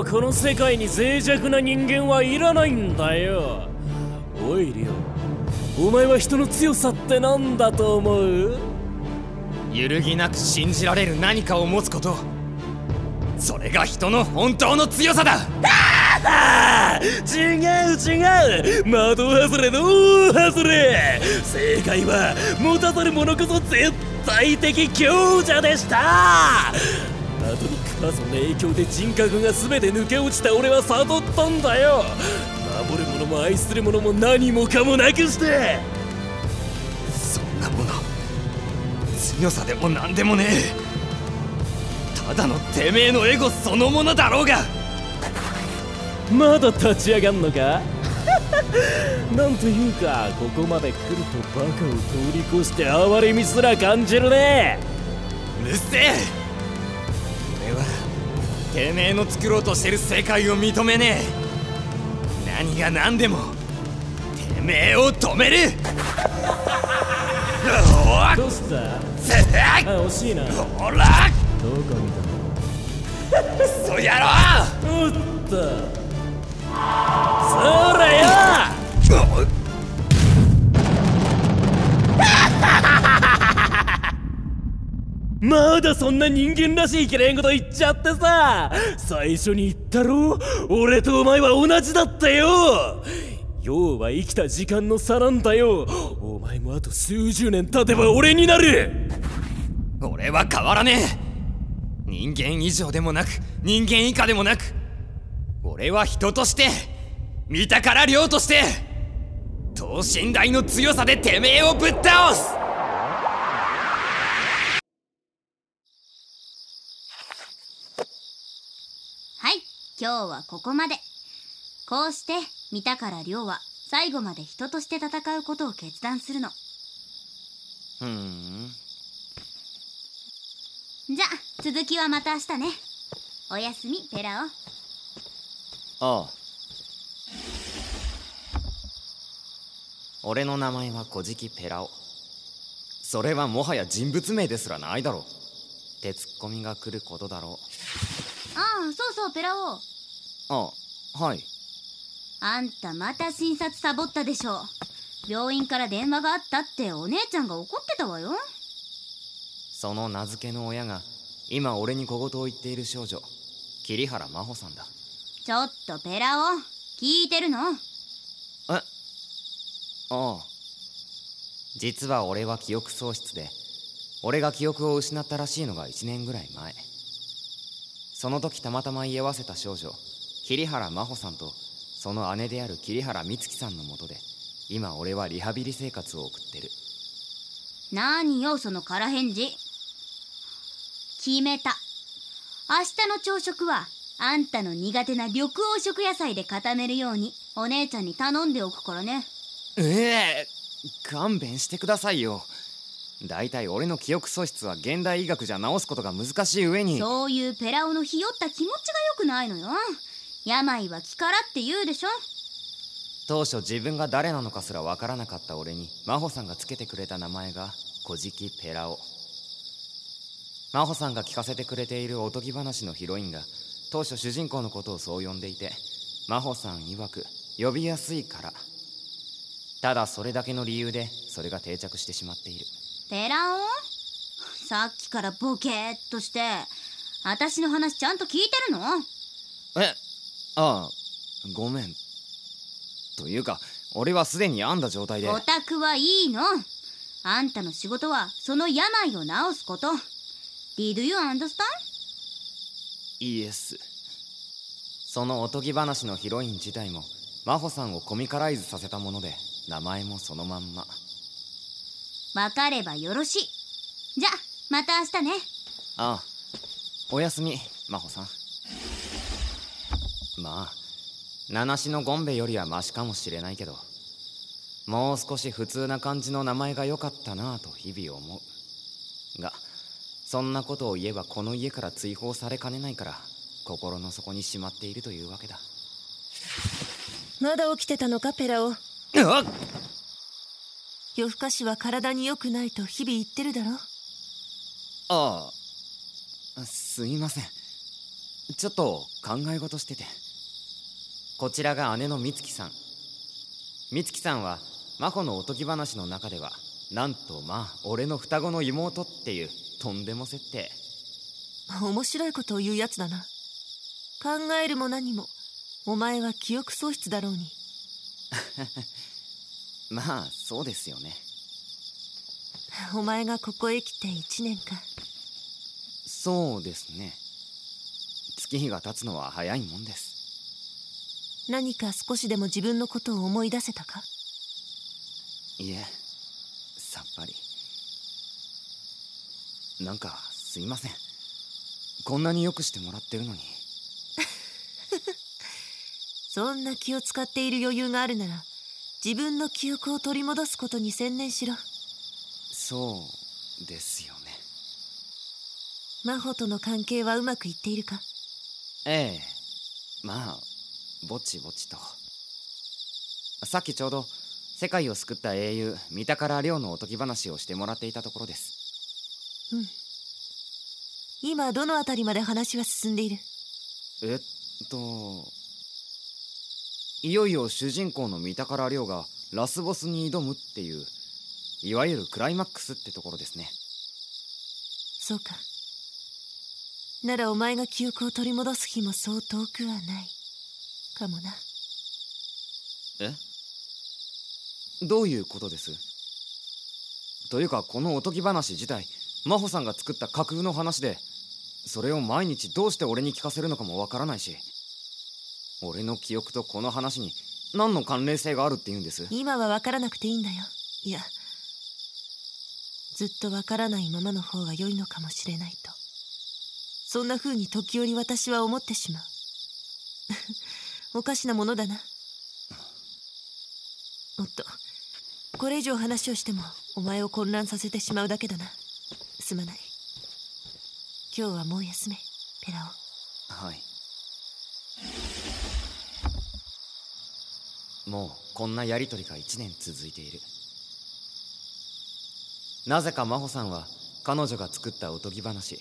[0.00, 3.68] もうこの世界に脆弱な人間はいらないんだよ。
[4.42, 4.86] おいリ
[5.78, 5.88] オ。
[5.88, 8.58] お前は人の強さって何だと思う？
[9.74, 12.16] 揺るぎなく信じられる何かを持つこと。
[13.36, 15.40] それが人の本当の強さだ。
[17.26, 18.84] 違う違う。
[18.86, 21.20] 的外れの大外れ。
[21.44, 23.92] 正解は持たざる者こそ絶
[24.24, 26.72] 対的強者でした
[28.00, 32.04] アトミックパーソンの影響で人格が全て抜け落ちた俺は悟ったんだよ。
[32.88, 35.78] 守る者も愛する者も何もかもなくして。
[37.12, 37.90] そんなもの。
[39.18, 40.90] 強さでも何でもねえ。
[42.26, 44.58] ただのてめえのエゴそのものだろうが。
[46.32, 47.80] まだ立ち上がんのか？
[49.36, 54.78] なんというかここまで来るとバカを通り越して哀れみすら感じるね。
[55.64, 56.39] うるせえ
[58.72, 62.60] てめえの作ろうとしてる世界を認めねえ。
[62.64, 63.38] 何が何でも
[64.54, 65.72] てめえを止める。
[68.36, 68.76] どうした？
[68.76, 70.44] あ惜しいな。
[70.44, 71.04] ほら。
[71.62, 73.56] どこ見たの？
[73.58, 74.26] クソ野郎
[75.04, 75.10] おっ
[75.48, 75.54] と。
[77.50, 77.54] そ
[77.98, 78.24] れよ
[85.40, 88.70] まだそんな人間らしいきれんこと言っちゃってさ。
[88.98, 90.38] 最初に言ったろ？
[90.68, 93.02] 俺とお前は同じだったよ。
[93.62, 95.84] 要は生きた時間の差なんだよ。
[96.20, 99.10] お前もあと数十年経てば俺になる。
[100.02, 101.08] 俺は変わらね
[102.06, 102.10] え。
[102.10, 103.28] 人間以上でもなく
[103.62, 104.62] 人間以下でもなく。
[105.62, 106.68] 俺は人として
[107.48, 108.62] 見たから量として
[109.74, 112.54] 等身大の強さでてめえをぶっ倒す
[119.42, 119.62] はい
[120.00, 120.94] 今日はここまで。
[121.86, 122.32] こうして
[122.72, 126.48] 見たから亮は最後まで人として戦うことを決断するの。
[127.98, 128.70] ふん。
[131.14, 131.26] じゃ
[131.62, 132.68] 続きはまた明日ね。
[133.50, 134.46] おやすみペラ
[136.00, 136.30] オああ。
[140.22, 141.90] 俺の名前は小じペラオ
[143.02, 145.22] それはもはや人物名ですらないだろう。
[145.22, 145.24] っ
[146.00, 148.58] てツッコミが来ることだろう。
[148.58, 149.78] ああそうそうペラオ
[150.52, 150.72] あ
[151.14, 151.44] はい。
[152.40, 154.62] あんたまた診察サボったでしょ。
[155.28, 158.32] 病院から電話があったってお姉ちゃんが怒ってたわよ。
[159.72, 161.02] その名付けの親が
[161.48, 163.22] 今俺に小言を言っている少女
[163.84, 164.84] 桐原真帆さんだ。
[165.44, 166.58] ちょっとペラオ
[167.00, 167.58] 聞いてるの。
[167.70, 168.72] え？
[168.72, 168.82] あ
[170.10, 170.38] あ。
[171.76, 173.48] 実は俺は記憶喪失で
[174.24, 176.74] 俺が記憶を失ったらしいのが1年ぐらい前。
[178.14, 179.94] その時たまたま居合わせた少女
[180.50, 184.16] 桐原真帆さんとその姉である桐原美月さんのもとで
[184.68, 186.70] 今俺はリハビリ生活を送ってる。
[187.92, 189.46] 何よその空返事。
[191.24, 191.76] 決めた。
[192.68, 193.86] 明日の朝食は
[194.18, 199.24] あんたの苦手な緑黄色野菜で固めるようにお姉ちゃんに頼んでおくからね。
[199.76, 200.46] ええ
[201.04, 202.42] 勘弁してくださいよ。
[203.22, 206.98] だいたい俺の記憶喪失は現代医学じゃ治すことが難しい上に。
[206.98, 209.68] そういうペラオのひよった気持ちが良くないのよ
[210.44, 212.08] 病は気からって言うでしょ。
[213.28, 217.72] 当初自分が誰なのかすらわからなかった俺に真帆さんがつけてくれた名前が
[218.04, 218.98] 小じペラオ
[220.72, 223.40] 真帆さんが聞かせてくれているおとぎ話のヒロインが
[223.92, 225.72] 当初主人公のことをそう呼んでいて
[226.28, 227.24] 真帆さん曰く
[227.56, 228.52] 呼びやすいから。
[229.82, 232.66] ただそれだけの理由でそれが定着してしまっている。
[233.08, 233.58] ペラオ
[234.68, 236.40] さっきからボケーっとして
[237.24, 238.80] 私の話ちゃんと聞いてるの？
[239.76, 239.94] え
[240.56, 240.90] ああ
[241.52, 241.94] ごめん。
[243.16, 243.60] というか
[243.94, 245.28] 俺はすでに病んだ状態で。
[245.28, 246.42] オタクはいいの。
[247.22, 249.88] あんたの仕事はその病を治すこと。
[250.78, 251.50] Did you understand?
[253.20, 253.78] イエス。
[255.06, 257.02] そのおとぎ話のヒロイン自体も
[257.44, 259.34] 真帆さんをコミカライズさせたもので
[259.68, 260.86] 名前もそのまんま。
[262.34, 264.20] わかればよろしい。
[264.20, 264.30] じゃ
[264.70, 265.32] また明日ね。
[265.96, 266.22] ああ
[267.12, 267.58] おやすみ
[267.88, 268.39] 真帆さん
[270.40, 270.72] まあ
[271.50, 273.76] 七種のゴンベよりはマシかもしれないけど
[274.86, 279.42] もう少し普通な感じの名前が良かったなぁと日々思う。
[279.42, 279.52] が
[280.26, 283.14] そんなことを言えばこの家から追放されかねないから
[283.64, 285.58] 心の底にしまっているというわけだ。
[287.40, 288.72] まだ起きてたのかペラオ？
[288.72, 288.76] あ
[291.16, 293.76] 夜更かしは体に良くないと日々言ってるだろ？
[295.08, 295.50] あ
[296.56, 297.44] あすいません。
[298.56, 300.04] ちょっと考え事してて
[301.40, 302.70] こちらが姉の美月さん。
[303.94, 304.58] 美月さんは
[304.98, 306.52] 真帆のおとぎ話の中では
[306.92, 309.48] なんとまあ俺の双子の妹っていう
[309.80, 310.70] とんでも設定。
[311.80, 313.24] 面白いことを言うやつだな。
[314.22, 315.24] 考えるも何も。
[315.86, 317.50] お前は記憶喪失だろうに。
[319.88, 321.16] まあそうですよね。
[322.94, 324.74] お前がここへ来て1年か。
[326.06, 327.16] そうですね。
[328.36, 330.09] 月日が経つのは早いもんです
[331.48, 334.02] 何か少しでも自分のことを思い出せたか？
[335.58, 335.84] いえ
[336.78, 337.34] さっぱり。
[339.84, 340.92] なんかすいません。
[342.04, 343.40] こんなによくしてもらってるのに。
[346.32, 348.44] そんな気を使っている余裕があるなら
[349.04, 351.54] 自分の記憶を取り戻すことに専念しろ。
[352.52, 353.08] そ
[353.60, 354.38] うですよね。
[356.04, 358.00] 真帆との関係はうまくいっているか？
[358.86, 359.22] ええ。
[360.02, 360.40] まあ
[361.08, 361.76] ぼちぼちと。
[363.46, 364.06] さっきちょうど
[364.56, 369.50] 世界を救った英雄三宝亮のおとぎ話をしてもらっていたところです。
[369.52, 369.66] うん。
[371.22, 373.16] 今どのあたりまで話は進んでいる？
[374.02, 375.24] えっと
[377.02, 380.84] いよいよ主人公の三宝亮がラスボスに挑むっていう
[381.62, 383.50] いわゆるクライマックスってところですね。
[385.00, 385.34] そうか。
[387.02, 389.80] ならお前が記憶を取り戻す日もそう遠くはない
[390.98, 391.34] かもな。
[393.00, 393.14] え？
[394.82, 395.72] どういうことです？
[397.30, 398.84] というかこのおとぎ話自体
[399.24, 400.98] 真帆さんが作った架空の話で
[401.66, 404.36] それを毎日どうして俺に聞かせるのかもわからないし
[405.62, 407.12] 俺の記憶とこの話に
[407.54, 409.06] 何の関連性があるって言うんです？
[409.10, 410.36] 今は分からなくていいんだよ。
[410.82, 411.00] いや
[412.96, 415.70] ずっと分からないままの方が良いのかもしれないと。
[416.86, 419.02] そんな風に時折私は思ってしまう
[420.92, 421.76] おかしなものだな。
[424.18, 424.44] おっと
[425.38, 426.42] これ以上話をしても
[426.76, 428.44] お前を混乱させてしまうだけだな。
[429.20, 429.56] すまない。
[431.16, 431.96] 今日はもう休め。
[432.44, 432.58] ペラ
[433.30, 433.46] オ。
[433.46, 433.62] はい。
[437.88, 440.20] もうこんなやりとりが1年続いている。
[442.66, 443.66] なぜか真帆さんは
[444.02, 445.56] 彼女が作ったおとぎ話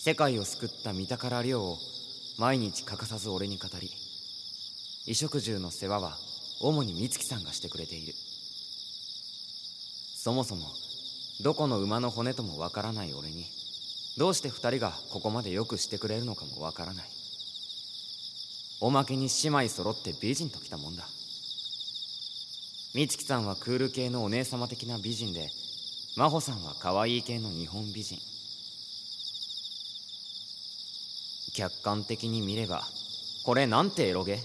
[0.00, 1.78] 世界を救った三宝亮を
[2.38, 3.90] 毎日欠かさず俺に語り
[5.08, 6.18] 衣食住の世話は
[6.60, 8.12] 主に美月さんがしてくれている。
[10.14, 10.66] そもそも
[11.40, 13.46] どこの馬の骨ともわからない俺に
[14.18, 17.04] どうして二人がここまでよくしてくれるのかもわからない。
[18.82, 21.04] おまけに姉妹揃って美人ときたもんだ。
[22.94, 25.48] 美月さんはクール系のお姉様的な美人で
[26.16, 28.18] 真帆さんは可愛い系の日本美人。
[31.54, 32.82] 客観的に見れば
[33.42, 34.38] これなんてエロゲ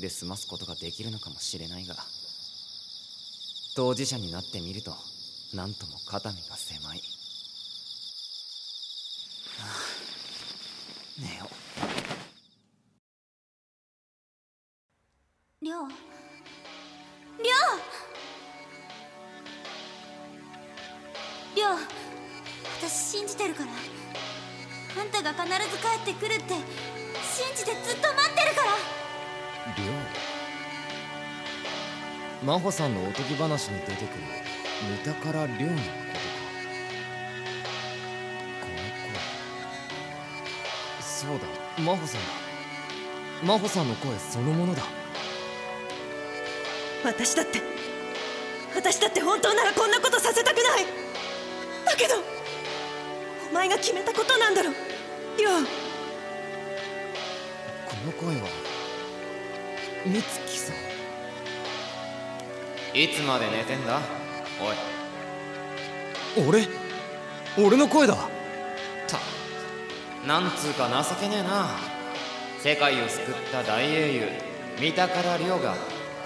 [0.00, 1.94] で済ますことができるのかもしれないが
[3.76, 4.92] 当事者になってみると
[5.54, 6.98] 何とも肩身が狭い、
[9.58, 9.70] はあ、
[11.20, 11.48] 寝よ。
[15.62, 17.52] うりょうりょ
[21.52, 21.78] うりょう
[22.80, 23.70] 私信じてるから。
[25.00, 26.54] あんたが必ず帰ってくるって
[27.22, 28.97] 信じてずっと待ってるから。
[29.76, 29.84] 亮
[32.42, 34.08] 真帆さんのおとぎ話に出てくる。
[35.04, 36.24] 三宝亮のことか
[38.60, 39.10] この声
[41.00, 41.46] そうだ。
[41.76, 42.20] 真帆さん。
[42.20, 42.26] だ
[43.42, 44.82] 真帆さんの声そのものだ。
[47.04, 47.60] 私だって
[48.74, 50.86] 私だって本当ならこんなことさせたくない。
[51.84, 52.14] だけど
[53.50, 55.48] お前が決めたことなんだろ亮
[57.86, 58.46] この声は
[60.06, 60.76] 美月さん
[62.96, 64.00] いつまで寝てんだ？
[64.60, 66.46] おい。
[66.48, 66.66] 俺？
[67.58, 68.16] 俺の声だ。
[69.06, 69.18] た
[70.26, 71.68] なんつうか情けねえな。
[72.60, 74.28] 世界を救った大英雄
[74.80, 75.74] 三宝亮が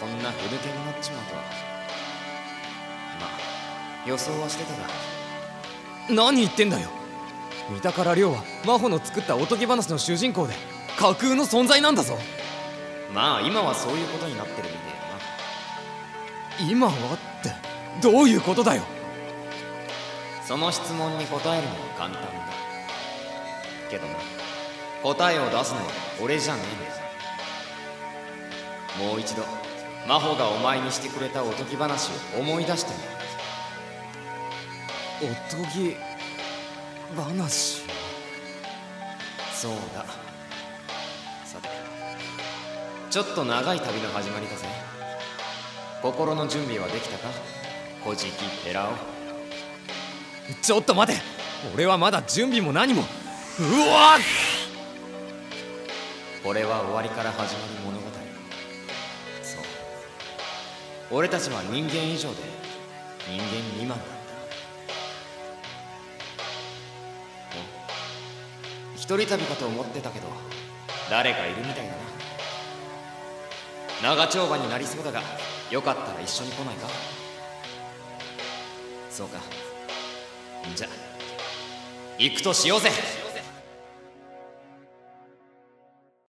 [0.00, 1.43] こんなふぬけになっちまうとは。
[3.21, 3.31] まあ
[4.07, 4.88] 予想はしてたが。
[6.11, 6.88] 何言ってんだよ。
[7.71, 10.55] 三宝亮は真帆の作ったおとぎ話の主人公で
[10.99, 12.19] 架空の存在なんだぞ
[13.12, 16.71] まあ今はそういうことになってるみてえだな。
[16.71, 17.52] 今はって
[18.02, 18.83] どういうことだよ。
[20.47, 22.42] その質問に答えるのは簡単だ。
[23.92, 24.14] けどな
[25.02, 25.85] 答えを出すのは
[26.23, 26.62] 俺じゃね
[28.99, 29.42] えんだもう一度
[30.09, 32.92] 真帆がお前にしてくれたおとぎ話を思い出して
[35.23, 35.97] みろおとぎ
[37.14, 37.83] 話
[39.52, 40.32] そうだ
[43.12, 44.64] ちょっと長い旅の始まりだぜ。
[46.00, 47.28] 心の準備はできたか？
[48.02, 48.92] 古事記ペラオ
[50.62, 51.21] ちょっと待て。
[51.75, 53.02] 俺はまだ準備も何も。
[53.02, 53.04] う
[53.90, 54.16] わ
[56.42, 58.04] これは終わりから始まる物語。
[59.42, 59.62] そう。
[61.11, 62.37] 俺たちは人間以上で
[63.28, 64.04] 人間未満だ。
[68.95, 70.28] お一人旅かと思ってたけど
[71.11, 71.99] 誰かいるみたいだな。
[74.02, 75.23] 長丁場になりそうだが
[75.71, 76.88] よかったら一緒に来ないか？
[79.09, 79.38] そうか。
[80.75, 80.88] じゃ
[82.18, 82.90] 行くとしようぜ。